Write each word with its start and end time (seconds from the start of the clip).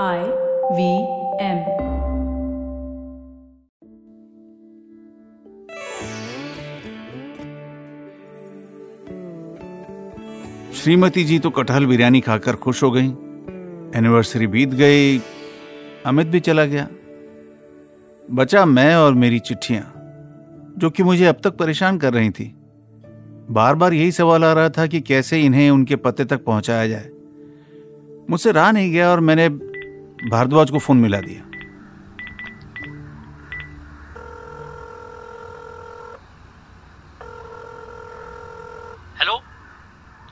I 0.00 0.20
V 0.72 0.84
M. 1.40 1.58
Shrimati 10.74 11.24
ji 11.24 11.38
तो 11.38 11.50
कटहल 11.50 11.86
बिरयानी 11.86 12.20
खाकर 12.20 12.56
खुश 12.56 12.82
हो 12.82 12.90
गई। 12.90 13.06
एनिवर्सरी 13.98 14.46
बीत 14.46 14.68
गई, 14.68 15.18
अमित 16.06 16.26
भी 16.26 16.40
चला 16.40 16.64
गया। 16.64 16.88
बचा 18.30 18.64
मैं 18.64 18.94
और 18.96 19.14
मेरी 19.14 19.38
चिट्ठियाँ, 19.38 19.82
जो 20.78 20.90
कि 20.90 21.02
मुझे 21.02 21.26
अब 21.26 21.40
तक 21.44 21.50
परेशान 21.50 21.98
कर 21.98 22.12
रही 22.12 22.30
थी। 22.30 22.52
बार 23.50 23.74
बार 23.74 23.92
यही 23.92 24.12
सवाल 24.12 24.44
आ 24.44 24.52
रहा 24.52 24.68
था 24.68 24.86
कि 24.86 25.00
कैसे 25.00 25.42
इन्हें 25.42 25.70
उनके 25.70 25.96
पते 25.96 26.24
तक 26.24 26.44
पहुँचाया 26.44 26.88
जाए। 26.88 27.10
मुझसे 28.30 28.52
रहा 28.52 28.70
नहीं 28.72 28.92
गया 28.92 29.10
और 29.10 29.20
मैंने 29.20 29.71
भारद्वाज 30.30 30.70
को 30.70 30.78
फ़ोन 30.78 30.96
मिला 30.96 31.18
दिया। 31.20 31.42
हेलो? 39.18 39.36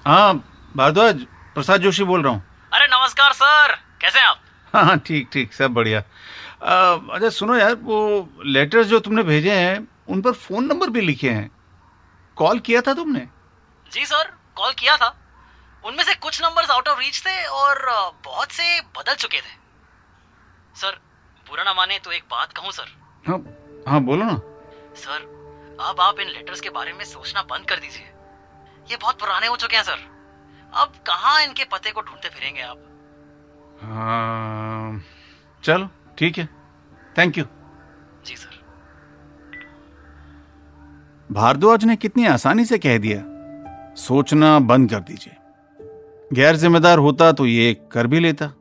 हाँ 0.06 0.34
भारद्वाज 0.76 1.24
प्रसाद 1.54 1.80
जोशी 1.80 2.04
बोल 2.04 2.22
रहा 2.22 2.32
हूँ। 2.32 2.42
अरे 2.72 2.86
नमस्कार 2.86 3.32
सर। 3.32 3.74
कैसे 4.00 4.18
हैं 4.18 4.26
आप? 4.26 4.40
हाँ 4.74 4.84
हाँ 4.84 4.98
ठीक 5.06 5.28
ठीक 5.32 5.52
सब 5.52 5.72
बढ़िया। 5.74 6.00
अच्छा 6.00 7.28
सुनो 7.30 7.56
यार 7.56 7.74
वो 7.74 8.28
लेटर्स 8.46 8.86
जो 8.86 8.98
तुमने 9.00 9.22
भेजे 9.22 9.52
हैं 9.52 9.86
उन 10.08 10.20
पर 10.22 10.32
फ़ोन 10.32 10.64
नंबर 10.64 10.90
भी 10.90 11.00
लिखे 11.00 11.30
हैं। 11.30 11.50
कॉल 12.36 12.58
किया 12.58 12.80
था 12.80 12.94
तुमने? 12.94 13.26
जी 13.92 14.04
सर 14.06 14.30
कॉल 14.56 14.72
किया 14.72 14.96
था। 14.96 15.16
उनमें 15.84 16.04
से 16.04 16.14
कुछ 16.14 16.42
नंबर्स 16.42 16.70
आउट 16.70 16.88
ऑफ़ 16.88 16.98
रीच 17.00 17.20
थे 17.26 17.44
और 17.44 17.88
बहुत 18.24 18.52
से 18.52 18.80
बदल 18.98 19.14
चुके 19.14 19.38
थे। 19.38 19.58
सर 20.74 20.98
बुरा 21.46 21.64
ना 21.64 21.72
माने 21.74 21.98
तो 21.98 22.12
एक 22.12 22.22
बात 22.30 22.52
कहूँ 22.52 22.72
सर। 22.72 22.88
हाँ 23.24 23.38
हाँ 23.88 24.00
बोलो 24.00 24.24
ना। 24.24 24.36
सर 24.96 25.28
अब 25.80 26.00
आप 26.00 26.20
इन 26.20 26.28
लेटर्स 26.28 26.60
के 26.60 26.70
बारे 26.70 26.92
में 26.92 27.04
सोचना 27.04 27.42
बंद 27.42 27.66
कर 27.66 27.76
दीजिए। 27.76 28.06
ये 28.90 28.96
बहुत 28.96 29.18
पुराने 29.20 29.46
हो 29.46 29.56
चुके 29.56 29.76
हैं 29.76 29.82
सर। 29.82 29.98
अब 30.72 30.92
कहाँ 31.06 31.42
इनके 31.42 31.64
पते 31.64 31.90
को 31.90 32.00
ढूंढते 32.00 32.28
फिरेंगे 32.28 32.60
आप? 32.60 32.78
हाँ, 33.82 35.02
चलो 35.62 35.88
ठीक 36.18 36.38
है। 36.38 36.48
Thank 37.18 37.38
you 37.38 37.44
ji 38.26 38.36
sir. 38.36 38.58
Bharadwaj 41.30 41.84
ने 41.84 41.96
कितनी 41.96 42.26
आसानी 42.26 42.64
से 42.64 42.78
कह 42.78 42.98
दिया। 42.98 43.22
सोचना 43.96 44.58
बंद 44.58 44.90
कर 44.90 45.00
दीजिए। 45.00 45.36
गैर 46.32 46.56
जिम्मेदार 46.56 46.98
होता 46.98 47.30
तो 47.32 47.46
ये 47.46 47.74
कर 47.92 48.06
भी 48.06 48.20
लेता। 48.20 48.52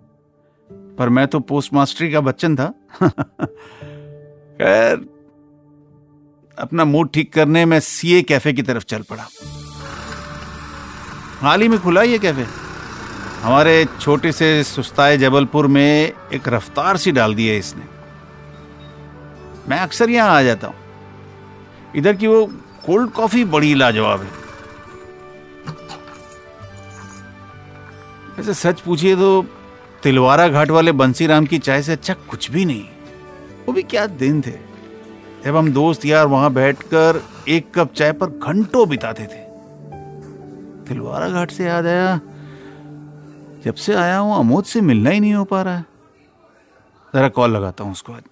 पर 1.00 1.09
मैं 1.09 1.28
तो 1.28 1.39
पोस्ट 1.42 1.73
मास्टरी 1.73 2.11
का 2.11 2.22
बच्चन 2.22 2.55
था। 2.55 2.67
खैर, 4.58 4.95
अपना 6.58 6.86
मूड 6.86 7.09
ठीक 7.14 7.31
करने 7.33 7.66
में 7.66 7.80
सीए 7.80 8.22
कैफ़े 8.22 8.53
की 8.53 8.61
तरफ़ 8.61 8.83
चल 8.86 9.02
पड़ा। 9.09 9.27
हाल 11.42 11.61
ही 11.61 11.67
में 11.67 11.80
खुला 11.80 12.02
ये 12.03 12.17
कैफ़े 12.20 12.45
हमारे 13.42 13.86
छोटे 14.00 14.31
से 14.31 14.64
सुस्ताए 14.64 15.17
जबलपुर 15.17 15.67
में 15.67 16.11
एक 16.33 16.47
रफ्तार 16.47 16.97
सी 16.97 17.11
डाल 17.11 17.36
दी 17.36 17.47
है 17.47 17.58
इसने। 17.58 17.83
मैं 19.70 19.80
अक्सर 19.80 20.09
यहाँ 20.09 20.36
आ 20.38 20.42
जाता 20.44 20.67
हूँ। 20.67 20.75
इधर 21.95 22.16
की 22.16 22.27
वो 22.27 22.45
कोल्ड 22.86 23.11
कॉफ़ी 23.11 23.44
बड़ी 23.45 23.73
लाजवाब 23.75 24.22
है। 24.22 24.31
वैसे 28.38 28.53
सच 28.55 28.81
पूछिए 28.81 29.16
तो 29.16 29.42
तिलवारा 30.03 30.47
घाट 30.47 30.69
वाले 30.72 30.92
बंसीराम 30.92 31.45
की 31.45 31.58
चाय 31.59 31.81
से 31.83 31.92
अच्छा 31.92 32.14
कुछ 32.30 32.50
भी 32.52 32.66
नहीं। 32.66 32.83
वो 33.66 33.73
भी 33.73 33.83
क्या 33.83 34.05
दिन 34.22 34.42
थे। 34.42 34.53
जब 35.45 35.55
हम 35.55 35.72
दोस्त 35.73 36.05
यार 36.05 36.25
वहाँ 36.28 36.52
बैठकर 36.53 37.22
एक 37.50 37.72
कप 37.75 37.94
चाय 37.94 38.11
पर 38.14 38.30
घंटों 38.30 38.88
बिताते 38.89 39.23
थे। 39.23 39.43
तिलवारा 40.88 41.30
घाट 41.30 41.52
से 41.52 41.65
याद 41.65 41.86
आया 41.86 42.20
जब 43.65 43.76
से 43.76 43.93
आया 43.95 44.17
हूँ 44.17 44.36
अमोद 44.38 44.64
से 44.64 44.82
मिलना 44.82 45.09
ही 45.09 45.20
नहीं 45.20 45.33
हो 45.33 45.43
पा 45.45 45.61
रहा 45.61 45.77
है। 45.77 45.86
जरा 47.14 47.30
कॉल 47.30 47.52
लगाता 47.52 47.83
हूँ 47.83 47.92
उसको 47.92 48.14
आज। 48.14 48.23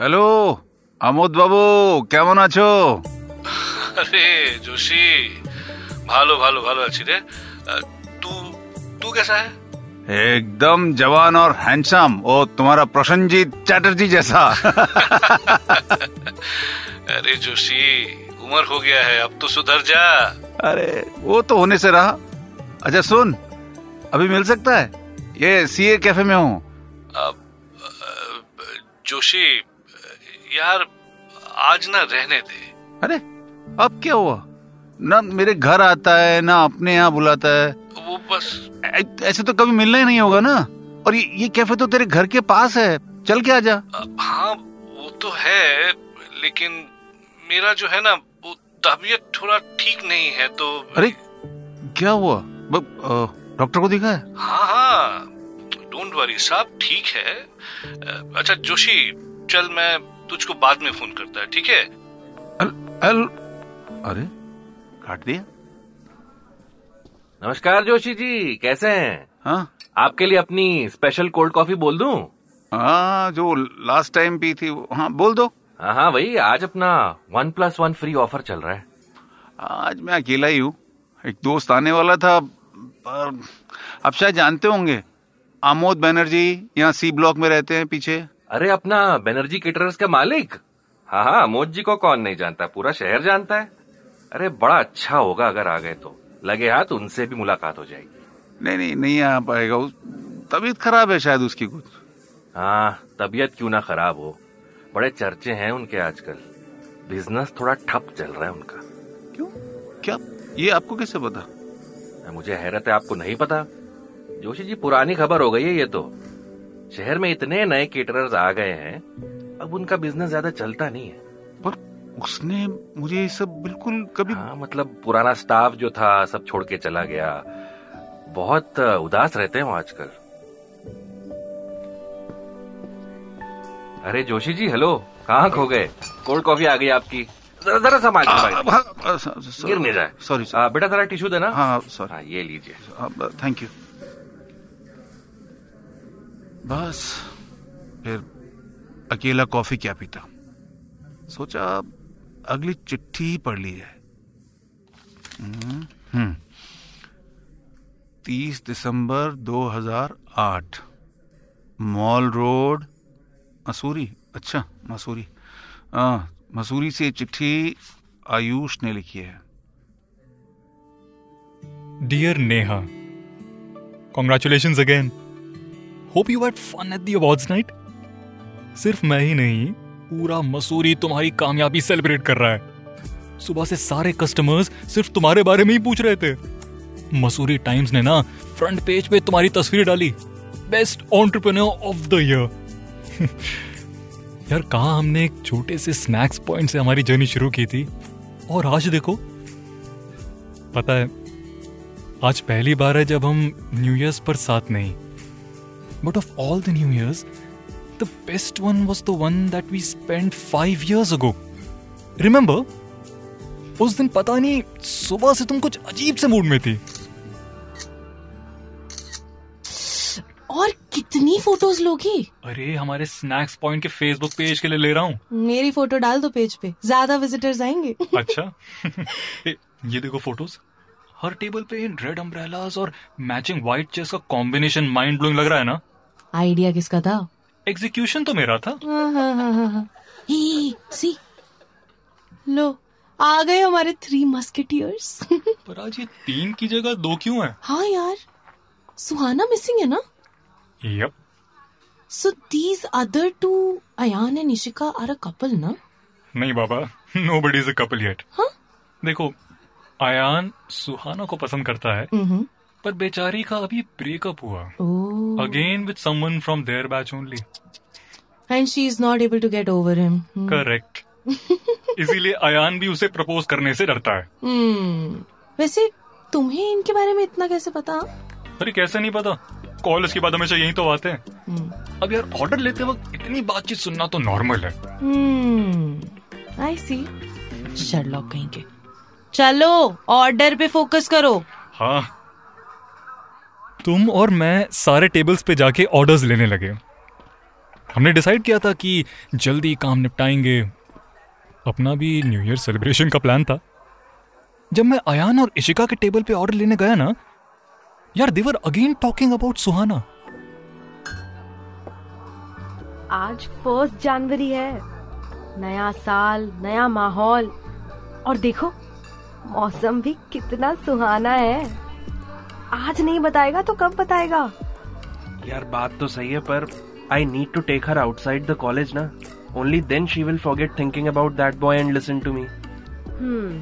हेलो 0.00 0.24
আমোদ 1.01 1.31
বাবু 1.39 1.61
কেমন 2.13 2.37
আছো 2.45 2.69
আরে 4.01 4.25
जोशी 4.65 5.03
ভালো 6.11 6.33
ভালো 6.43 6.59
ভালো 6.67 6.81
আছি 6.87 7.01
রে 7.09 7.17
আহ, 7.71 7.81
तू 8.21 8.31
तू 9.01 9.07
कैसा 9.17 9.35
है 9.41 9.49
एकदम 10.27 10.79
जवान 11.01 11.33
और 11.43 11.51
हैंडसम 11.65 12.11
ओ 12.31 12.35
तुम्हारा 12.57 12.83
प्रसन्नजीत 12.95 13.49
चैटर्जी 13.69 14.07
जैसा 14.15 14.41
अरे 15.99 17.35
जोशी 17.45 17.83
उम्र 18.43 18.63
हो 18.71 18.79
गया 18.79 19.01
है 19.09 19.17
अब 19.21 19.37
तो 19.41 19.47
सुधर 19.55 19.81
जा 19.91 20.03
अरे 20.69 20.87
वो 21.27 21.41
तो 21.49 21.57
होने 21.57 21.77
से 21.83 21.89
रहा 21.91 22.09
अच्छा 22.85 23.01
सुन 23.11 23.27
अभी 24.13 24.27
मिल 24.35 24.43
सकता 24.51 24.77
है 24.77 24.85
ये 25.43 25.51
सीए 25.73 25.97
कैफे 26.05 26.23
में 26.31 26.35
हूँ 26.35 26.53
अब 27.25 27.35
अ, 27.83 28.09
जोशी 29.07 29.45
यार 30.54 30.86
आज 31.56 31.88
ना 31.88 32.02
रहने 32.02 32.40
दे। 32.40 32.72
अरे 33.02 33.16
अब 33.84 34.00
क्या 34.02 34.14
हुआ? 34.14 34.44
ना 35.00 35.22
मेरे 35.22 35.54
घर 35.54 35.80
आता 35.80 36.16
है 36.20 36.40
ना 36.40 36.64
अपने 36.64 36.94
यहाँ 36.94 37.10
बुलाता 37.12 37.48
है। 37.48 37.70
वो 38.06 38.18
बस। 38.18 38.70
ऐ- 38.84 39.22
ऐसे 39.22 39.42
तो 39.42 39.52
कभी 39.52 39.70
मिलना 39.70 39.98
ही 39.98 40.04
नहीं 40.04 40.20
होगा 40.20 40.40
ना। 40.40 40.54
और 41.06 41.14
ये, 41.14 41.30
ये 41.34 41.48
कैफ़े 41.48 41.76
तो 41.76 41.86
तेरे 41.86 42.06
घर 42.06 42.26
के 42.26 42.40
पास 42.40 42.76
है। 42.76 42.98
चल 43.24 43.40
के 43.40 43.52
आ 43.52 43.60
जा। 43.60 43.82
हाँ 44.20 44.54
वो 44.98 45.10
तो 45.10 45.30
है 45.36 45.90
लेकिन 46.42 46.72
मेरा 47.50 47.72
जो 47.72 47.88
है 47.88 48.00
ना 48.00 48.12
वो 48.14 48.54
तबीयत 48.86 49.32
थोड़ा 49.42 49.58
ठीक 49.58 50.04
नहीं 50.04 50.30
है 50.30 50.48
तो 50.48 50.92
अरे 50.96 51.10
क्या 51.98 52.10
हुआ? 52.10 52.42
डॉक्टर 53.58 53.80
को 53.80 53.88
दिखा 53.88 54.08
है? 54.08 54.34
हाँ 54.36 54.66
हाँ 54.66 55.26
डोंट 55.92 56.14
वरी 56.14 56.38
सब 56.38 56.78
ठीक 56.82 57.06
है। 57.06 57.34
अच्छा 58.36 58.54
जोशी 58.54 59.12
चल 59.50 59.68
मैं 59.72 60.13
तुझको 60.30 60.54
बाद 60.54 60.82
में 60.82 60.90
फ़ोन 60.92 61.12
करता 61.12 61.40
है 61.40 61.46
ठीक 61.46 61.66
है? 61.68 61.82
अल, 62.60 62.68
अल, 63.02 63.22
अरे 64.04 64.26
काट 65.06 65.24
दिया। 65.24 65.44
नमस्कार 67.42 67.84
जोशी 67.84 68.14
जी 68.14 68.54
कैसे 68.62 68.90
हैं? 68.90 69.26
हाँ। 69.44 69.70
आपके 69.98 70.26
लिए 70.26 70.38
अपनी 70.38 70.88
स्पेशल 70.88 71.28
कोल्ड 71.28 71.52
कॉफ़ी 71.52 71.74
बोल 71.84 71.98
दूँ? 71.98 72.14
हाँ 72.72 73.30
जो 73.32 73.54
लास्ट 73.88 74.14
टाइम 74.14 74.38
पी 74.38 74.52
थी 74.54 74.68
हाँ 74.92 75.10
बोल 75.12 75.34
दो। 75.34 75.46
हाँ 75.80 75.94
हाँ 75.94 76.10
वही 76.10 76.36
आज 76.36 76.64
अपना 76.64 76.94
one 77.32 77.50
plus 77.50 77.80
one 77.80 77.92
free 77.92 78.14
offer 78.14 78.40
चल 78.42 78.60
रहा 78.60 78.72
है। 78.74 78.84
आज 79.60 80.00
मैं 80.00 80.14
अकेला 80.14 80.46
ही 80.46 80.58
हूँ। 80.58 80.74
एक 81.24 81.36
दोस्त 81.44 81.70
आने 81.70 81.92
वाला 81.92 82.16
था 82.16 82.38
पर 83.06 83.40
आप 84.06 84.12
शायद 84.12 84.34
जानते 84.34 84.68
होंगे 84.68 85.02
आमोद 85.62 85.98
बनर्जी 85.98 86.46
यहाँ 86.78 86.92
सी 86.92 87.10
ब्लॉक 87.12 87.36
में 87.38 87.48
रहते 87.48 87.76
हैं 87.76 87.86
पीछे। 87.86 88.18
अरे 88.54 88.70
अपना 88.70 89.18
बेनर्जी 89.18 89.58
केटरर्स 89.58 89.96
का 89.96 90.08
मालिक? 90.08 90.54
हाँ 91.06 91.24
हाँ 91.24 91.42
अमोद 91.42 91.72
जी 91.72 91.82
को 91.82 91.96
कौन 91.96 92.20
नहीं 92.20 92.36
जानता 92.36 92.66
पूरा 92.66 92.92
शहर 92.92 93.22
जानता 93.22 93.60
है। 93.60 93.72
अरे 94.32 94.48
बड़ा 94.48 94.78
अच्छा 94.78 95.18
होगा 95.18 95.48
अगर 95.48 95.68
आ 95.68 95.78
गए 95.78 95.94
तो। 95.94 96.20
लगे 96.44 96.70
हाथ 96.70 96.92
उनसे 96.92 97.26
भी 97.26 97.34
मुलाकात 97.34 97.78
हो 97.78 97.84
जाएगी। 97.84 98.26
नहीं 98.62 98.78
नहीं 98.78 98.96
नहीं 98.96 99.20
आ 99.20 99.40
पाएगा। 99.40 99.76
उस 99.76 99.92
तबीयत 100.52 100.78
खराब 100.78 101.10
है 101.10 101.18
शायद 101.18 101.40
उसकी 101.40 101.66
कुछ। 101.66 101.84
हाँ 102.56 103.02
तबीयत 103.18 103.54
क्यों 103.58 103.70
ना 103.70 103.80
खराब 103.80 104.16
हो? 104.16 104.38
बड़े 104.94 105.10
चर्चे 105.10 105.52
हैं 105.52 105.70
उनके 105.70 105.98
आजकल। 105.98 106.36
बिज़नेस 107.08 107.52
थोड़ा 107.60 107.74
ठप 107.74 108.14
चल 108.18 108.24
रहा 108.24 108.44
है 108.44 108.52
उनका। 108.52 108.76
क्यों? 109.36 109.46
क्या? 110.04 110.18
ये 110.58 110.70
आपको 110.70 110.96
कैसे 110.96 111.18
पता? 111.18 111.46
मुझे 112.32 112.54
हैरत 112.54 112.88
है 112.88 112.94
आपको 112.94 113.14
नहीं 113.14 113.36
पता? 113.36 113.66
जोशी 114.42 114.64
जी 114.64 114.74
पुरानी 114.74 115.14
खबर 115.14 115.40
हो 115.40 115.50
गई 115.50 115.62
है 115.62 115.74
ये 115.74 115.86
तो। 115.86 116.14
शहर 116.96 117.18
में 117.18 117.30
इतने 117.30 117.64
नए 117.64 117.86
केटरर्स 117.86 118.34
आ 118.34 118.52
गए 118.52 118.72
हैं 118.72 118.96
अब 119.60 119.74
उनका 119.74 119.96
बिज़नेस 119.96 120.28
ज़्यादा 120.28 120.50
चलता 120.50 120.88
नहीं 120.90 121.08
है। 121.08 121.18
पर 121.66 121.72
उसने 122.22 122.66
मुझे 123.00 123.16
ये 123.16 123.28
सब 123.28 123.48
बिल्कुल 123.48 124.06
कभी 124.16 124.34
हाँ 124.34 124.54
मतलब 124.56 125.00
पुराना 125.04 125.34
स्टाफ 125.34 125.74
जो 125.74 125.90
था 125.90 126.24
सब 126.24 126.44
छोड़ 126.46 126.64
के 126.64 126.76
चला 126.76 127.04
गया। 127.04 127.42
बहुत 128.28 128.80
उदास 128.80 129.36
रहते 129.36 129.58
हैं 129.58 129.66
वो 129.66 129.72
आजकल। 129.72 130.10
अरे 134.04 134.22
जोशी 134.22 134.52
जी 134.52 134.68
हेलो 134.68 135.04
कहाँ 135.28 135.50
खो 135.50 135.66
गए? 135.66 135.90
कोल्ड 136.26 136.44
कॉफ़ी 136.44 136.66
आ 136.66 136.76
गई 136.76 136.88
आपकी। 136.88 137.22
जरा 137.66 138.10
भाई। 138.10 138.26
हाँ, 138.26 138.62
हाँ, 139.04 139.18
स- 139.18 139.64
गिर 139.64 139.78
नहीं 139.78 139.92
जाए। 139.92 140.10
सॉरी 140.20 140.44
बेटा 140.56 140.86
जरा 140.86 141.04
टिश्यू 141.04 141.28
देना। 141.28 141.50
हाँ 141.50 141.80
सॉरी 141.80 142.12
हाँ 142.12 142.22
ये 142.22 142.42
लीजिए। 142.42 142.74
थैंक 143.44 143.62
यू 143.62 143.68
बस, 146.64 147.22
फिर 148.04 148.18
अकेला 149.12 149.44
कॉफ़ी 149.44 149.76
क्या 149.76 149.94
पीता? 149.94 150.26
सोचा 151.28 151.82
अगली 152.48 152.74
चिट्ठी 152.74 153.24
ही 153.24 153.38
पढ़ 153.38 153.58
ली 153.58 153.76
जाए। 153.76 153.94
तीस 158.24 158.62
दिसंबर 158.66 159.32
2008 159.32 160.76
मॉल 161.80 162.30
रोड, 162.30 162.84
मसूरी। 163.68 164.12
अच्छा 164.34 164.64
मसूरी। 164.90 165.28
हाँ 165.94 166.36
मसूरी 166.54 166.90
से 166.90 167.10
चिट्ठी 167.10 167.76
आयुष 168.30 168.78
ने 168.82 168.92
लिखी 168.92 169.18
है। 169.18 169.40
Dear 172.08 172.36
Neha 172.36 172.80
congratulation 174.12 174.74
again. 174.74 175.10
Hope 176.16 176.28
you 176.30 176.40
had 176.40 176.58
fun 176.58 176.92
at 176.92 177.06
the 177.06 177.14
awards 177.18 177.46
night. 177.50 177.70
सिर्फ़ 178.76 179.06
मैं 179.06 179.20
ही 179.20 179.34
नहीं, 179.34 179.66
पूरा 180.10 180.40
मसूरी 180.42 180.94
तुम्हारी 180.94 181.30
कामयाबी 181.30 181.80
सेलिब्रेट 181.80 182.22
कर 182.22 182.36
रहा 182.36 182.52
है। 182.52 183.38
सुबह 183.40 183.64
से 183.64 183.76
सारे 183.76 184.12
कस्टमर्स 184.12 184.70
सिर्फ़ 184.94 185.10
तुम्हारे 185.10 185.42
बारे 185.42 185.64
में 185.64 185.72
ही 185.72 185.78
पूछ 185.78 186.00
रहे 186.00 186.16
थे। 186.16 186.34
मसूरी 187.20 187.58
टाइम्स 187.58 187.92
ने 187.92 188.02
ना 188.02 188.20
फ्रंट 188.58 188.80
पेज 188.80 189.08
पे 189.08 189.20
तुम्हारी 189.20 189.48
तस्वीर 189.48 189.84
डाली। 189.84 190.10
Best 190.70 191.02
entrepreneur 191.12 191.68
of 191.68 192.08
the 192.08 192.14
year 192.14 193.28
यार, 194.52 194.60
कहा 194.62 194.98
हमने 194.98 195.24
एक 195.24 195.42
छोटे 195.44 195.78
से 195.78 195.92
स्नैक्स 195.92 196.38
पॉइंट 196.38 196.70
से 196.70 196.78
हमारी 196.78 197.02
जर्नी 197.02 197.26
शुरू 197.26 197.50
की 197.50 197.66
थी? 197.66 197.86
और 198.50 198.66
आज 198.66 198.88
देखो। 198.88 199.14
पता 200.74 200.92
है, 200.92 201.10
आज 202.24 202.40
पहली 202.40 202.74
बार 202.74 202.96
है 202.96 203.04
जब 203.04 203.24
हम 203.24 203.70
न्यू 203.74 203.94
ईयर्स 203.96 204.18
पर 204.18 204.36
साथ 204.36 204.70
नहीं। 204.70 204.94
But 206.04 206.16
of 206.16 206.30
all 206.40 206.62
the 206.62 206.68
new 206.68 206.90
years 206.92 207.24
the 208.00 208.08
best 208.26 208.60
one 208.60 208.84
was 208.86 209.02
the 209.04 209.18
one 209.20 209.48
that 209.50 209.70
we 209.72 209.80
spend 209.82 210.32
five 210.32 210.82
years 210.90 211.12
ago 211.12 211.34
remember 212.20 212.82
उस 213.82 213.96
दिन 213.96 214.08
पता 214.08 214.38
नहीं 214.38 214.62
सुबह 214.82 215.32
से 215.34 215.44
तुम 215.44 215.60
कुछ 215.60 215.78
अजीब 215.88 216.16
से 216.16 216.26
मूड 216.26 216.44
में 216.46 216.58
थी। 216.60 216.78
और 220.50 220.70
कितनी 220.94 221.38
फ़ोटोज़ 221.40 221.82
लोगी? 221.82 222.22
अरे 222.44 222.74
हमारे 222.74 223.06
स्नैक्स 223.06 223.54
पॉइंट 223.62 223.82
के 223.82 223.88
फेसबुक 223.88 224.32
पेज 224.38 224.60
के 224.60 224.68
लिए 224.68 224.78
ले 224.78 224.92
रहा 224.92 225.04
हूँ। 225.04 225.18
मेरी 225.46 225.70
फ़ोटो 225.70 225.98
डाल 225.98 226.20
दो 226.20 226.28
पेज 226.28 226.54
पे 226.62 226.72
ज़्यादा 226.84 227.16
विजिटर्स 227.16 227.60
आएँगे। 227.60 227.94
अच्छा। 228.16 228.42
ये 229.46 230.00
देखो 230.00 230.18
फ़ोटोज़ 230.18 230.56
हर 231.22 231.34
टेबल 231.40 231.62
पे 231.70 231.84
इन 231.84 231.96
रेड 232.02 232.18
अम्ब्रेलास 232.20 232.78
और 232.78 232.92
मैचिंग 233.20 233.62
व्हाइट 233.64 233.90
चेस 233.94 234.10
का 234.10 234.18
कॉम्बिनेशन 234.28 234.88
माइंड 234.90 235.18
ब्लोइंग 235.18 235.38
लग 235.38 235.46
रहा 235.46 235.58
है 235.58 235.64
ना? 235.64 235.80
आइडिया 236.34 236.72
किसका 236.72 237.00
था? 237.00 237.16
एग्जीक्यूशन 237.68 238.24
तो 238.24 238.34
मेरा 238.34 238.58
था। 238.58 238.78
सी। 240.30 241.16
लो 242.48 242.76
आ 243.20 243.42
गए 243.42 243.60
हमारे 243.60 243.92
थ्री 244.02 244.24
मस्केटियर्स 244.24 245.18
पर 245.66 245.80
आज 245.80 245.98
ये 246.00 246.04
तीन 246.26 246.52
की 246.52 246.68
जगह 246.68 246.94
दो 246.94 247.16
क्यों 247.22 247.44
है? 247.44 247.56
हाँ 247.62 247.84
यार 247.86 248.16
सुहाना 248.98 249.44
मिसिंग 249.50 249.80
है 249.80 249.86
ना? 249.86 250.00
Yup 250.84 251.12
so 252.10 252.30
these 252.30 252.84
other 252.94 253.32
two 253.40 253.52
Ayaan 253.98 254.38
and 254.38 254.46
Nishika 254.46 254.86
are 255.00 255.10
a 255.10 255.14
couple 255.24 255.50
ना? 255.56 255.74
नहीं 256.34 256.52
बाबा 256.52 256.80
nobody 257.40 257.58
is 257.58 257.70
a 257.70 257.72
couple 257.78 258.02
yet 258.02 258.22
हाँ? 258.38 258.48
देखो 259.04 259.32
आयान 260.02 260.52
सुहाना 260.70 261.24
को 261.24 261.36
पसंद 261.36 261.66
करता 261.66 261.94
है। 261.98 262.06
हम्म 262.14 262.44
पर 262.84 262.92
बेचारी 262.94 263.42
का 263.42 263.56
अभी 263.58 263.80
ब्रेकअप 263.98 264.42
हुआ। 264.42 264.62
Again 265.44 265.84
with 265.86 265.96
someone 265.96 266.38
from 266.40 266.64
their 266.64 266.86
batch 266.86 267.14
only 267.14 267.36
and 268.50 268.66
she 268.68 268.86
is 268.86 269.02
not 269.02 269.22
able 269.22 269.40
to 269.40 269.48
get 269.48 269.68
over 269.68 269.98
him 269.98 270.18
correct 270.48 271.04
इसीलिए 272.00 272.32
अयान 272.42 272.78
भी 272.78 272.88
उसे 272.88 273.08
प्रपोज 273.08 273.46
करने 273.46 273.74
से 273.74 273.86
डरता 273.86 274.16
है। 274.16 274.28
हम्म 274.42 275.24
वैसे 275.58 275.90
तुम्हें 276.32 276.70
इनके 276.72 276.92
बारे 276.92 277.12
में 277.12 277.22
इतना 277.22 277.46
कैसे 277.48 277.70
पता? 277.70 277.92
अरे 278.60 278.72
कैसे 278.72 278.98
नहीं 278.98 279.10
पता? 279.10 279.32
कॉलेज 279.84 280.12
के 280.12 280.20
बाद 280.20 280.34
हमेशा 280.34 280.56
यही 280.56 280.72
तो 280.72 280.88
आते 280.88 281.08
हैं। 281.08 281.24
हम्म 281.48 281.70
अब 282.02 282.12
यार 282.12 282.30
ऑर्डर 282.40 282.58
लेते 282.58 282.84
वक्त 282.84 283.14
इतनी 283.14 283.40
बातचीत 283.42 283.78
सुनना 283.78 284.06
तो 284.06 284.18
नॉर्मल 284.18 284.60
है। 284.60 284.72
आई 286.60 286.76
सी 286.78 286.96
शर्लॉक 287.76 288.30
कहीं 288.32 288.48
के 288.48 288.62
चलो 289.34 289.96
ऑर्डर 290.08 290.54
पे 290.54 290.66
फोकस 290.68 291.08
करो। 291.08 291.42
हाँ। 291.74 292.13
तुम 293.84 294.10
और 294.10 294.30
मैं 294.30 294.68
सारे 294.70 295.08
टेबल्स 295.08 295.42
पे 295.42 295.54
जाके 295.54 295.84
ऑर्डर्स 295.84 296.22
लेने 296.22 296.46
लगे। 296.46 296.74
हमने 297.94 298.12
डिसाइड 298.12 298.42
किया 298.42 298.58
था 298.58 298.72
कि 298.72 299.04
जल्दी 299.34 299.74
काम 299.74 299.98
निपटाएँगे। 299.98 300.62
अपना 301.66 301.94
भी 301.94 302.22
न्यू 302.22 302.42
ईयर 302.42 302.56
सेलिब्रेशन 302.56 303.08
का 303.08 303.18
प्लान 303.18 303.44
था। 303.44 303.58
जब 304.72 304.84
मैं 304.84 304.98
अयान 305.08 305.40
और 305.40 305.50
इशिका 305.56 305.86
के 305.86 305.96
टेबल 305.96 306.22
पे 306.22 306.32
ऑर्डर 306.32 306.54
लेने 306.54 306.76
गया 306.76 306.94
ना, 306.94 307.14
यार 308.16 308.30
they're 308.30 308.54
again 308.54 308.94
talking 308.94 309.32
about 309.32 309.56
Suhana 309.56 310.02
आज 313.10 313.46
फ़र्स्ट 313.46 313.94
जनवरी 313.94 314.50
है। 314.50 314.78
नया 315.60 315.92
साल, 315.92 316.52
नया 316.62 316.88
माहौल। 316.88 317.46
और 318.26 318.36
देखो, 318.36 318.72
मौसम 319.46 320.02
भी 320.02 320.16
कितना 320.32 320.74
सुहाना 320.74 321.30
है। 321.30 321.83
आज 322.74 323.00
नहीं 323.00 323.20
बताएगा 323.20 323.62
तो 323.62 323.74
कब 323.74 323.94
बताएगा? 323.96 324.50
यार 325.46 325.64
बात 325.72 325.92
तो 326.00 326.06
सही 326.08 326.32
है 326.32 326.40
पर 326.40 326.66
I 327.12 327.24
need 327.24 327.52
to 327.52 327.60
take 327.60 327.88
her 327.88 327.98
outside 327.98 328.46
the 328.46 328.54
college 328.60 328.94
ना। 328.94 329.10
Only 329.56 329.80
then 329.82 330.06
she 330.06 330.22
will 330.22 330.38
forget 330.38 330.78
thinking 330.78 331.06
about 331.08 331.32
that 331.32 331.56
boy 331.56 331.78
and 331.78 331.92
listen 331.92 332.20
to 332.20 332.32
me 332.32 332.46
hmm 333.10 333.58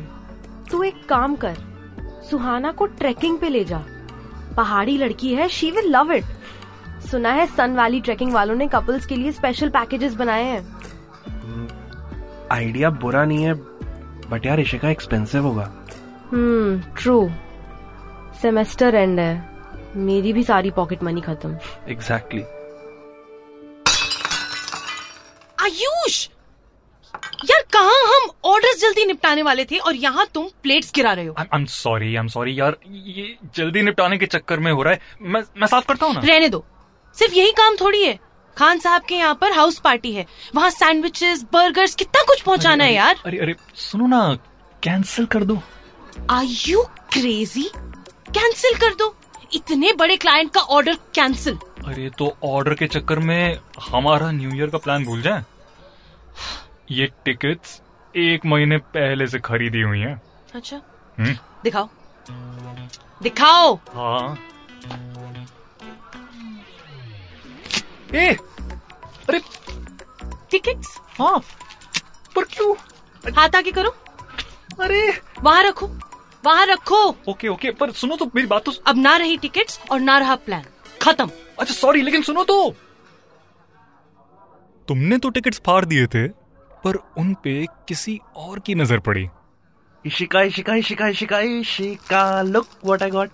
तू 0.71 0.83
एक 0.83 1.05
काम 1.09 1.35
कर 1.37 1.57
सुहाना 2.31 2.73
को 2.73 2.87
ट्रैकिंग 2.87 3.39
पे 3.39 3.49
ले 3.49 3.65
जा। 3.65 3.83
पहाड़ी 4.57 4.97
लड़की 4.99 5.35
है 5.35 5.49
शी 5.49 5.71
विल 5.71 5.91
लव 5.91 6.13
इट 6.13 6.25
सुना 7.11 7.31
है 7.33 7.47
सन 7.47 7.77
वैली 7.77 8.01
ट्रैकिंग 8.01 8.33
वालों 8.33 8.55
ने 8.55 8.67
कपल्स 8.69 9.07
के 9.07 9.17
लिए 9.17 9.33
स्पेशल 9.33 9.69
पैकेजेस 9.71 10.15
बनाए 10.15 10.45
हैं। 10.45 11.69
आइडिया 12.53 12.91
बुरा 13.03 13.25
नहीं 13.25 13.45
है 13.45 13.55
बट 14.31 14.47
यार 14.47 14.61
इशिका 14.61 14.89
एक्सपेंसिव 14.89 15.47
होगा। 15.47 15.71
हम्म 16.33 16.81
ट्रू 16.99 17.21
सेमेस्टर 18.43 18.95
एंड 18.95 19.21
है। 19.21 19.33
मेरी 19.97 20.33
भी 20.33 20.43
सारी 20.45 20.71
पॉकेट 20.71 21.03
मनी 21.03 21.21
खत्म। 21.21 21.57
एग्जैक्टली 21.89 22.43
आयुष! 25.59 26.29
यार 27.45 27.63
कहा 27.73 27.93
हम 28.09 28.29
ऑर्डर्स 28.45 28.81
जल्दी 28.81 29.05
निपटाने 29.05 29.43
वाले 29.43 29.65
थे 29.65 29.77
और 29.79 29.97
यहाँ 29.97 30.27
तुम 30.35 30.49
प्लेट्स 30.63 30.93
गिरा 30.95 31.13
रहे 31.13 31.27
हो? 31.27 31.35
I 31.39 31.47
am 31.55 31.65
sorry 31.67 32.07
I 32.07 32.15
am 32.15 32.29
sorry 32.29 32.59
यार 32.61 32.77
ये 32.89 33.37
जल्दी 33.57 33.83
निपटाने 33.83 34.19
के 34.19 34.27
चक्कर 34.27 34.61
में 34.61 34.71
हो 34.73 34.83
रहा 34.83 34.93
है। 34.93 35.01
मैं 35.23 35.43
मैं 35.61 35.67
साफ़ 35.67 35.87
करता 35.87 36.07
हूँ 36.07 36.15
ना? 36.15 36.21
रहने 36.21 36.49
दो। 36.49 36.65
सिर्फ़ 37.17 37.35
यही 37.35 37.53
काम 37.53 37.77
थोड़ी 37.81 38.03
है। 38.05 38.19
खान 38.57 38.79
साहब 38.79 39.03
के 39.03 39.15
यहाँ 39.15 39.35
पर 39.41 39.53
हाउस 39.53 39.79
पार्टी 39.81 40.13
है। 40.13 40.27
वहाँ 40.55 40.71
सैंडविचेस 40.71 41.43
बर्गर्स 41.53 41.95
कितना 41.95 42.23
कुछ 42.23 42.41
पहुँचाना 42.41 42.85
है 42.85 42.95
यार। 42.95 43.23
अरे 43.27 43.39
अरे 43.39 43.55
सुनो 43.75 44.07
ना 44.07 44.23
कैंसिल 44.83 45.27
कर 45.27 45.45
दो। 45.45 45.59
आर 46.31 46.45
यू 46.69 46.83
क्रेजी 47.13 47.71
कैंसिल 48.37 48.75
कर 48.81 48.95
दो। 48.95 49.15
इतने 49.55 49.93
बड़े 49.93 50.17
क्लाइंट 50.17 50.53
का 50.55 50.61
ऑर्डर 50.77 50.95
कैंसिल 51.15 51.59
अरे 51.87 52.11
तो 52.19 52.37
ऑर्डर 52.45 52.75
के 52.75 52.87
चक्कर 52.87 53.19
में 53.19 53.59
हमारा 53.91 54.31
न्यू 54.33 54.55
ईयर 54.55 54.71
का 54.71 54.79
प्लान 54.79 55.05
भूल 55.05 55.23
जाए? 55.23 55.43
ये 56.91 57.07
टिकट्स 57.25 57.81
एक 58.15 58.47
महीने 58.47 58.79
पहले 58.97 59.27
से 59.27 59.39
खरीदी 59.39 59.81
हुई 59.81 60.01
हैं। 60.01 60.21
अच्छा। 60.55 60.77
हम्म, 61.19 61.35
दिखाओ। 61.65 61.89
दिखाओ। 63.23 63.75
हाँ। 63.95 64.39
ए 68.15 68.29
अरे। 69.29 69.41
टिकट्स 70.51 70.97
हाँ 71.19 71.39
पर 72.37 72.45
क्यों? 72.45 72.75
हाथ 73.37 73.57
आगे 73.57 73.71
करो। 73.73 73.95
अरे। 74.81 75.03
वहाँ 75.43 75.63
रखो। 75.65 75.87
वहाँ 76.45 76.67
रखो। 76.67 77.05
ओके 77.29 77.49
ओके 77.49 77.71
पर 77.73 77.91
सुनो 77.93 78.17
तो 78.17 78.27
मेरी 78.35 78.47
बात 78.47 78.65
तो 78.65 78.73
अब 78.87 78.99
ना 78.99 79.17
रही 79.17 79.37
टिकट्स 79.39 79.81
और 79.91 80.01
ना 80.01 80.19
रहा 80.19 80.35
प्लान। 80.39 80.65
खत्म। 81.03 81.31
अच्छा 81.61 81.75
सॉरी 81.75 82.03
लेकिन 82.03 82.23
सुनो 82.23 82.45
तो। 82.45 82.75
तुमने 84.89 85.19
तो 85.19 85.29
टिकट्स 85.31 85.61
फाड़ 85.67 85.85
दिए 85.85 86.07
थे 86.07 86.27
पर 86.85 86.97
उन 87.19 87.33
पे 87.45 87.55
किसी 87.89 88.19
और 88.37 88.59
की 88.59 88.75
नज़र 88.75 88.99
पड़ी। 89.01 89.27
Ishika 90.05 90.41
Ishika 90.43 90.75
Ishika 90.75 91.07
Ishika 91.09 91.39
Ishika 91.41 92.43
look 92.43 92.67
what 92.85 93.03
I 93.03 93.11
got 93.11 93.31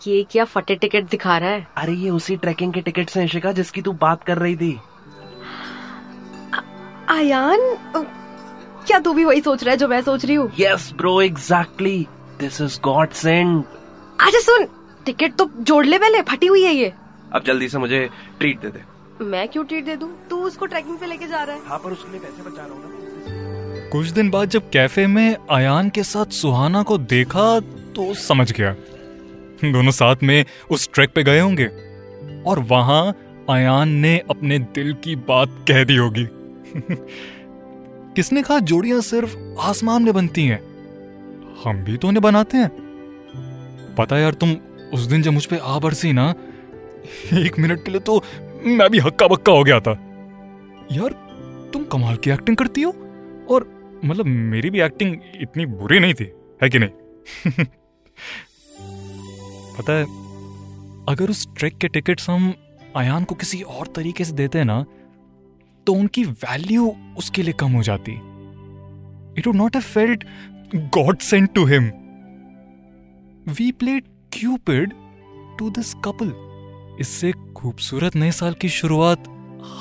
ये 0.00 0.22
क्या 0.30 0.44
फटे 0.46 0.74
टिकट 0.76 1.10
दिखा 1.10 1.36
रहा 1.38 1.50
है? 1.50 1.66
अरे 1.76 1.92
ये 1.94 2.10
उसी 2.10 2.36
ट्रैकिंग 2.36 2.72
के 2.72 2.80
टिकट्स 2.80 3.16
हैं 3.16 3.24
इशिका 3.24 3.52
जिसकी 3.52 3.82
तू 3.82 3.92
बात 4.00 4.24
कर 4.24 4.38
रही 4.38 4.56
थी। 4.56 4.78
आयान 7.10 7.58
क्या 8.86 8.98
तू 8.98 9.12
भी 9.12 9.24
वही 9.24 9.40
सोच 9.40 9.62
रहा 9.64 9.70
है 9.70 9.76
जो 9.76 9.88
मैं 9.88 10.00
सोच 10.02 10.24
रही 10.24 10.34
हूँ? 10.34 10.50
Yes 10.58 10.92
bro 10.96 11.20
exactly 11.22 12.06
this 12.40 12.60
is 12.60 12.78
godsend 13.10 13.62
अच्छा 14.20 14.40
सुन 14.40 14.66
टिकट 15.06 15.34
तो 15.36 15.50
जोड़ 15.60 15.84
ले 15.86 15.98
पहले 15.98 16.22
फटी 16.22 16.46
हुई 16.46 16.62
है 16.64 16.74
ये। 16.74 16.92
अब 17.32 17.42
जल्दी 17.46 17.68
से 17.68 17.78
मुझे 17.78 18.08
ट्रीट 18.38 18.60
दे 18.60 18.68
दे। 18.68 19.24
मैं 19.24 19.48
क्यों 19.48 19.64
ट्रीट 19.64 19.84
दे 19.84 19.96
दूँ? 19.96 20.08
तू 20.30 20.36
उसको 20.36 20.66
ट्रैकिंग 20.66 20.98
पे 20.98 21.06
लेके 21.06 21.26
जा 21.26 21.42
रहा 21.42 21.56
है। 21.56 21.62
हाँ 21.66 21.78
पर 21.78 21.92
उसके 21.92 22.10
लिए 22.12 22.20
पैसे 22.20 22.50
बचा 22.50 22.62
रहा 22.62 22.74
हूँ 22.74 22.82
ना। 22.82 23.88
कुछ 23.92 24.08
दिन 24.08 24.30
बाद 24.30 24.48
जब 24.48 24.70
कैफ़े 24.70 25.06
में 25.06 25.36
अयान 25.50 25.88
के 25.90 26.02
साथ 26.02 26.26
सुहाना 26.26 26.82
को 26.82 26.98
देखा 26.98 27.60
तो 27.96 28.14
समझ 28.14 28.52
गया। 28.52 28.72
दोनों 29.64 29.92
साथ 29.92 30.16
में 30.22 30.44
उस 30.70 30.88
ट्रैक 30.94 31.12
पे 31.14 31.22
गए 31.22 31.40
होंगे 31.40 31.66
और 32.46 32.58
वहाँ 32.58 33.02
अयान 33.50 33.88
ने 33.88 34.18
अपने 34.30 34.58
दिल 34.58 34.92
की 34.94 35.16
बात 35.16 35.64
कह 35.68 35.84
दी 35.84 35.96
होगी। 35.96 36.26
किसने 38.14 38.42
कहा 38.42 38.58
जोड़ियाँ 38.58 39.00
सिर्फ़ 39.00 39.36
आसमान 39.60 40.02
में 40.02 40.14
बनती 40.14 40.46
हैं? 40.46 40.69
हम 41.64 41.82
भी 41.84 41.96
तो 41.96 42.08
उन्हें 42.08 42.22
बनाते 42.22 42.56
हैं। 42.56 42.68
पता 43.98 44.16
है 44.16 44.22
यार, 44.22 44.34
तुम 44.34 44.52
उस 44.94 45.00
दिन 45.00 45.22
जब 45.22 45.30
मुझ 45.30 45.44
पे 45.46 45.56
आ 45.56 45.78
बरसी 45.78 46.12
ना, 46.12 46.34
एक 47.34 47.58
मिनट 47.58 47.84
के 47.84 47.90
लिए 47.90 48.00
तो 48.00 48.22
मैं 48.66 48.88
भी 48.90 48.98
हक्का 48.98 49.26
बक्का 49.26 49.52
हो 49.52 49.64
गया 49.64 49.80
था। 49.80 49.92
यार, 50.92 51.12
तुम 51.72 51.84
कमाल 51.84 52.16
की 52.16 52.30
एक्टिंग 52.30 52.56
करती 52.56 52.82
हो, 52.82 52.90
और 53.50 53.68
मतलब 54.04 54.26
मेरी 54.26 54.70
भी 54.70 54.80
एक्टिंग 54.80 55.16
इतनी 55.40 55.66
बुरी 55.66 55.98
नहीं 55.98 56.14
थी, 56.14 56.32
है 56.62 56.68
कि 56.68 56.78
नहीं? 56.78 56.90
पता 59.78 59.92
है, 59.92 60.04
अगर 61.08 61.30
उस 61.30 61.48
ट्रैक 61.58 61.78
के 61.78 61.88
टिकट्स 61.88 62.30
हम 62.30 62.52
अयान 62.96 63.24
को 63.24 63.34
किसी 63.34 63.60
और 63.62 63.86
तरीके 63.86 64.24
से 64.24 64.32
देते 64.32 64.64
ना 64.64 64.84
तो 65.86 65.92
उनकी 65.92 66.24
वैल्यू 66.24 66.96
उसके 67.18 67.42
लिए 67.42 67.52
कम 67.52 67.72
हो 67.72 67.82
जाती। 67.82 68.12
It 69.38 69.46
would 69.46 69.56
not 69.56 69.76
have 69.76 69.82
felt 69.82 70.24
God 70.74 71.18
sent 71.18 71.54
to 71.54 71.64
him 71.64 71.84
we 73.52 73.72
played 73.72 74.04
Cupid 74.32 74.92
to 75.58 75.70
this 75.70 75.94
couple 75.94 76.32
इससे 77.00 77.32
खूबसूरत 77.56 78.16
नए 78.16 78.30
साल 78.30 78.52
की 78.52 78.68
शुरुआत 78.68 79.24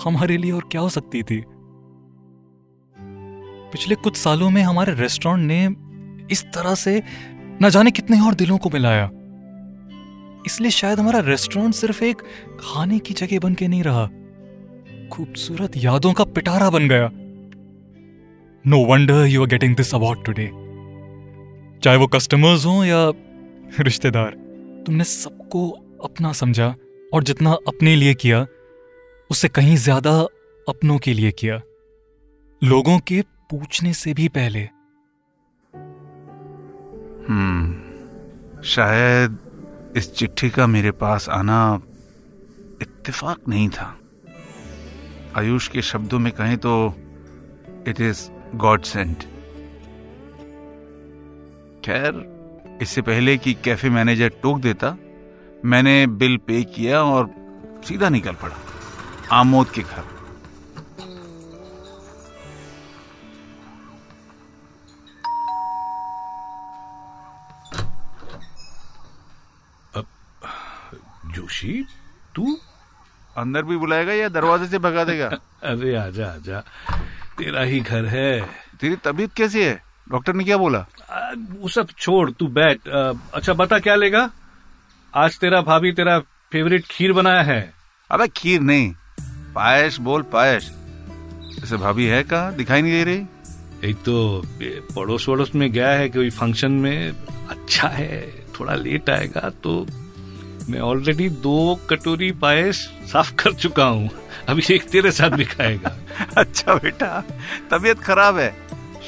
हमारे 0.03 0.37
लिए 0.37 0.51
और 0.51 0.63
क्या 0.71 0.81
हो 0.81 0.89
सकती 0.89 1.23
थी? 1.23 1.43
पिछले 3.71 3.95
कुछ 3.95 4.17
सालों 4.17 4.49
में 4.49 4.61
हमारे 4.61 4.93
रेस्टोरेंट 4.93 5.47
ने 5.47 5.75
इस 6.31 6.45
तरह 6.45 6.75
से 6.75 7.03
न 7.61 7.69
जाने 7.69 7.91
कितने 7.91 8.21
और 8.21 8.35
दिलों 8.35 8.57
को 8.57 8.69
मिलाया। 8.69 9.09
इसलिए 10.45 10.71
शायद 10.71 10.99
हमारा 10.99 11.19
रेस्टोरेंट 11.19 11.73
सिर्फ़ 11.73 12.03
एक 12.03 12.21
खाने 12.59 12.99
की 12.99 13.13
जगह 13.13 13.39
बन 13.39 13.53
के 13.53 13.67
नहीं 13.67 13.83
रहा। 13.83 14.05
खूबसूरत 15.09 15.71
यादों 15.77 16.13
का 16.13 16.23
पिटारा 16.23 16.69
बन 16.69 16.87
गया। 16.87 17.09
No 18.67 18.85
wonder 18.85 19.25
you 19.25 19.41
are 19.41 19.47
getting 19.47 19.75
this 19.75 19.95
award 19.95 20.25
today 20.25 20.68
चाहे 21.83 21.97
वो 21.97 22.07
कस्टमर्स 22.07 22.65
हो 22.65 22.83
या 22.83 23.11
रिश्तेदार, 23.79 24.31
तुमने 24.85 25.03
सबको 25.03 25.69
अपना 26.03 26.31
समझा 26.33 26.75
और 27.13 27.23
जितना 27.23 27.51
अपने 27.67 27.95
लिए 27.95 28.13
किया, 28.13 28.45
उससे 29.29 29.47
कहीं 29.49 29.75
ज़्यादा 29.77 30.11
अपनों 30.67 30.97
के 30.97 31.13
लिए 31.13 31.31
किया। 31.31 31.61
लोगों 32.61 32.99
के 32.99 33.21
पूछने 33.21 33.93
से 33.93 34.13
भी 34.13 34.27
पहले। 34.27 34.59
हम्म 37.29 38.61
शायद 38.63 39.37
इस 39.97 40.13
चिट्ठी 40.13 40.49
का 40.49 40.67
मेरे 40.67 40.91
पास 40.91 41.29
आना 41.29 41.81
इत्तेफाक 42.81 43.47
नहीं 43.49 43.69
था। 43.69 43.95
आयुष 45.37 45.67
के 45.67 45.81
शब्दों 45.81 46.19
में 46.19 46.31
कहें 46.31 46.57
तो 46.57 46.73
इट 47.87 48.01
इज़ 48.01 48.29
गॉड 48.55 48.81
सेंट 48.83 49.23
खैर 51.89 52.79
इससे 52.81 53.01
पहले 53.01 53.37
कि 53.37 53.53
कैफ़े 53.53 53.89
मैनेजर 53.89 54.29
टोक 54.29 54.59
देता 54.59 54.97
मैंने 55.65 56.07
बिल 56.07 56.37
पे 56.37 56.63
किया 56.63 57.01
और 57.03 57.29
सीधा 57.87 58.09
निकल 58.09 58.33
पड़ा 58.33 58.55
आमोद 59.31 59.69
के 59.69 59.81
घर। 59.81 60.03
जोशी 71.31 71.85
तू 72.35 72.57
अंदर 73.37 73.63
भी 73.63 73.77
बुलाएगा 73.77 74.13
या 74.13 74.29
दरवाजे 74.29 74.67
से 74.67 74.79
भगा 74.79 75.03
देगा? 75.03 75.27
अरे 75.63 75.95
आजा 75.95 76.27
आजा। 76.27 76.59
तेरा 77.37 77.61
ही 77.61 77.79
घर 77.79 78.05
है। 78.05 78.41
तेरी 78.81 78.95
तबीयत 78.95 79.33
कैसी 79.33 79.63
है? 79.63 79.83
डॉक्टर 80.09 80.33
ने 80.33 80.43
क्या 80.43 80.57
बोला? 80.57 80.85
वो 81.37 81.67
सब 81.67 81.87
छोड़ 81.97 82.29
तू 82.31 82.47
बैठ। 82.47 82.87
अच्छा 83.33 83.53
बता 83.53 83.79
क्या 83.79 83.95
लेगा? 83.95 84.29
आज 85.13 85.37
तेरा 85.39 85.61
भाभी 85.61 85.91
तेरा 85.91 86.19
फेवरेट 86.51 86.85
खीर 86.85 87.13
बनाया 87.13 87.41
है। 87.41 87.73
अबे 88.11 88.27
खीर 88.27 88.61
नहीं। 88.61 88.93
पायस 89.55 89.97
बोल 89.97 90.21
पायस। 90.21 90.71
ऐसे 91.63 91.77
भाभी 91.77 92.05
है 92.05 92.23
कहा? 92.23 92.51
दिखाई 92.51 92.81
नहीं 92.81 92.91
दे 92.91 93.03
रही। 93.03 93.89
एक 93.89 93.95
तो 93.95 94.41
पड़ोस 94.95 95.29
वड़ोस 95.29 95.55
में 95.55 95.71
गया 95.71 95.89
है 95.89 96.09
कोई 96.09 96.29
फ़ंक्शन 96.29 96.71
में। 96.71 97.11
अच्छा 97.49 97.87
है 97.87 98.21
थोड़ा 98.59 98.75
लेट 98.75 99.09
आएगा 99.09 99.49
तो 99.63 99.85
मैं 100.69 100.79
ऑलरेडी 100.79 101.29
दो 101.29 101.79
कटोरी 101.89 102.31
पायस 102.31 102.77
साफ़ 103.11 103.33
कर 103.35 103.53
चुका 103.53 103.85
हूँ। 103.85 104.09
अभी 104.49 104.63
एक 104.71 104.89
तेरे 104.89 105.11
साथ 105.11 105.29
भी 105.29 105.45
खाएगा। 105.45 105.95
अच्छा 106.37 106.75
बेटा 106.75 107.23
तबीयत 107.71 107.99
खराब 107.99 108.37
है। 108.37 108.53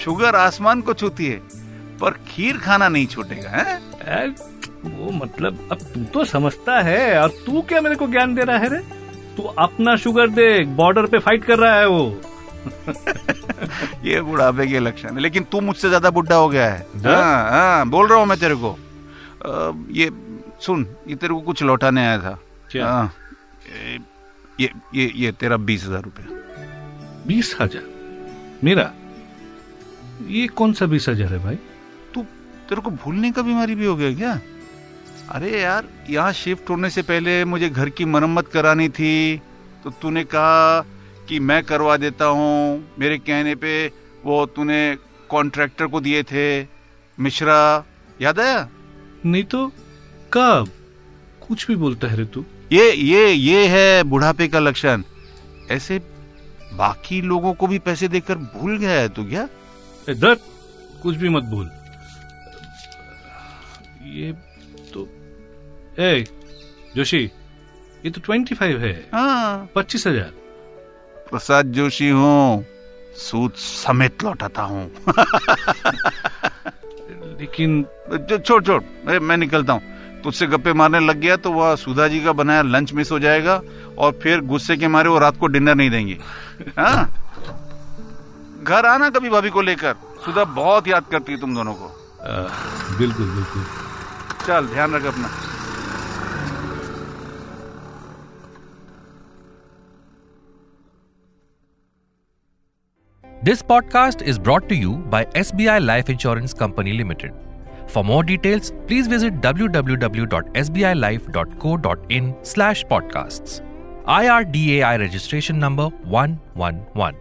शुगर 0.03 0.35
आसमान 0.35 0.81
को 0.81 0.93
छूती 0.93 1.25
है। 1.25 1.41
पर 2.01 2.11
खीर 2.27 2.57
खाना 2.57 2.87
नहीं 2.89 3.07
छूटेगा 3.07 3.49
है? 3.49 4.27
वो 4.83 5.11
मतलब 5.13 5.67
अब 5.71 5.79
तू 5.93 6.03
तो 6.13 6.25
समझता 6.25 6.79
है 6.81 7.19
और 7.21 7.29
तू 7.45 7.61
क्या 7.61 7.81
मेरे 7.81 7.95
को 7.95 8.07
ज्ञान 8.07 8.35
दे 8.35 8.43
रहा 8.43 8.57
है 8.57 8.69
रे? 8.69 8.79
तू 9.37 9.43
अपना 9.43 9.95
शुगर 9.95 10.29
देख 10.29 10.67
बॉर्डर 10.77 11.05
पे 11.07 11.19
फाइट 11.19 11.43
कर 11.45 11.59
रहा 11.59 11.75
है 11.79 11.87
वो। 11.87 12.21
ये 14.05 14.21
बुढ़ापे 14.21 14.67
के 14.67 14.79
लक्षण 14.79 15.13
है 15.15 15.19
लेकिन 15.21 15.43
तू 15.51 15.61
मुझसे 15.61 15.87
ज़्यादा 15.87 16.09
बुढ़ा 16.09 16.35
हो 16.35 16.49
गया 16.49 16.65
है। 16.65 16.85
हाँ? 17.05 17.51
हाँ 17.51 17.89
बोल 17.89 18.07
रहा 18.07 18.19
हूँ 18.19 18.27
मैं 18.27 18.37
तेरे 18.39 18.55
को। 18.55 18.71
आ, 18.71 19.71
ये 19.91 20.09
सुन 20.61 20.85
ये 21.07 21.15
तेरे 21.15 21.33
को 21.33 21.39
कुछ 21.41 21.63
लौटाने 21.63 22.01
आया 22.01 22.17
था। 22.19 22.37
क्या? 22.71 22.87
हाँ, 22.87 23.13
ये 24.59 24.69
ये 24.95 25.11
ये 25.15 25.31
तेरा 25.31 25.57
बीस 25.57 25.85
हज़ार 25.85 26.01
रुपया। 26.03 26.25
बीस 27.27 27.55
हज़ार? 27.61 27.83
मेरा 28.63 28.91
ये 30.27 30.47
कौन 30.47 30.73
सा 30.73 30.85
बीस 30.85 31.09
हज़ार 31.09 31.33
है 31.33 31.43
भाई? 31.43 31.57
तेरे 32.71 32.81
को 32.81 32.91
भूलने 32.91 33.31
का 33.31 33.41
बीमारी 33.41 33.75
भी 33.75 33.85
हो 33.85 33.95
गया 33.95 34.13
क्या? 34.15 34.39
अरे 35.29 35.61
यार 35.61 35.87
यहाँ 36.09 36.31
शिफ्ट 36.33 36.69
होने 36.69 36.89
से 36.89 37.01
पहले 37.01 37.33
मुझे 37.45 37.69
घर 37.69 37.89
की 37.89 38.05
मरम्मत 38.05 38.47
करानी 38.47 38.87
थी 38.89 39.41
तो 39.83 39.89
तूने 39.91 40.23
कहा 40.23 40.79
कि 41.27 41.39
मैं 41.39 41.63
करवा 41.63 41.97
देता 41.97 42.25
हूँ। 42.25 42.95
मेरे 42.99 43.17
कहने 43.17 43.55
पे 43.55 43.73
वो 44.25 44.45
तूने 44.45 44.79
कॉन्ट्रैक्टर 45.29 45.87
को 45.87 46.01
दिए 46.01 46.23
थे। 46.23 46.63
मिश्रा 47.17 47.59
याद 48.21 48.39
आया? 48.39 48.67
नहीं 49.25 49.43
तो 49.43 49.67
कब? 50.33 50.69
कुछ 51.47 51.67
भी 51.67 51.75
बोलता 51.75 52.07
है 52.07 52.17
रे 52.17 52.25
तू। 52.25 52.45
ये 52.71 52.91
ये 52.93 53.31
ये 53.31 53.67
है 53.67 54.03
बुढ़ापे 54.03 54.47
का 54.47 54.59
लक्षण। 54.59 55.03
ऐसे 55.71 55.99
बाकी 56.73 57.21
लोगों 57.21 57.53
को 57.53 57.67
भी 57.67 57.79
पैसे 57.79 58.07
देकर 58.07 58.35
भूल 58.55 58.77
गया 58.77 58.91
है 58.91 59.09
तू 59.09 59.29
क्या? 59.29 59.47
इधर 60.09 60.35
कुछ 61.03 61.15
भी 61.15 61.29
मत 61.29 61.43
भूल। 61.43 61.69
ये 64.11 64.31
तो 64.93 65.07
ए 65.99 66.23
जोशी 66.95 67.19
ये 68.05 68.09
तो 68.11 68.21
ट्वेंटी 68.21 68.55
फाइव 68.55 68.79
है। 68.79 68.93
हाँ। 69.13 69.69
पच्चीस 69.75 70.07
हज़ार। 70.07 70.31
प्रसाद 71.29 71.65
जोशी 71.73 72.09
हूँ 72.09 72.65
सूद 73.17 73.51
समेत 73.57 74.23
लौटाता 74.23 74.61
हूँ। 74.61 74.85
लेकिन 77.39 77.83
छोड़ 78.31 78.63
छोड़ 78.63 78.81
मैं, 79.05 79.19
मैं 79.19 79.37
निकलता 79.37 79.73
हूँ। 79.73 79.81
तुझसे 80.23 80.47
गप्पे 80.47 80.73
मारने 80.73 80.99
लग 80.99 81.19
गया 81.19 81.35
तो 81.37 81.51
वह 81.51 81.75
सुधा 81.75 82.07
जी 82.07 82.19
का 82.23 82.31
बनाया 82.33 82.61
लंच 82.61 82.93
मिस 82.93 83.11
हो 83.11 83.19
जाएगा 83.19 83.61
और 83.97 84.19
फिर 84.23 84.41
गुस्से 84.45 84.77
के 84.77 84.87
मारे 84.87 85.09
वो 85.09 85.19
रात 85.19 85.37
को 85.37 85.47
डिनर 85.47 85.75
नहीं 85.75 85.89
देंगे। 85.89 86.17
हाँ? 86.77 87.05
घर 88.63 88.85
आना 88.85 89.09
कभी 89.09 89.29
भाभी 89.29 89.49
को 89.49 89.61
लेकर। 89.61 89.95
सुधा 90.25 90.43
बहुत 90.43 90.87
याद 90.87 91.05
करती 91.11 91.31
है 91.31 91.39
तुम 91.41 91.55
दोनों 91.55 91.73
को। 91.73 91.85
आ, 91.85 91.87
बिल्कुल 92.97 93.25
बिल्कुल। 93.25 93.63
चल 94.46 94.66
ध्यान 94.74 94.94
रख 94.94 95.04
अपना 95.14 95.28
This 103.46 103.62
podcast 103.62 104.22
is 104.22 104.38
brought 104.38 104.68
to 104.70 104.74
you 104.74 104.94
by 105.14 105.24
SBI 105.40 105.84
Life 105.84 106.08
Insurance 106.08 106.52
Company 106.52 106.92
Limited. 106.92 107.32
For 107.86 108.02
more 108.02 108.24
details, 108.24 108.72
please 108.88 109.06
visit 109.06 109.40
www.sbilife.co.in 109.40 112.34
slash 112.42 112.84
podcasts. 112.86 113.60
IRDAI 114.06 114.98
registration 114.98 115.60
number 115.60 115.90
111. 116.04 117.14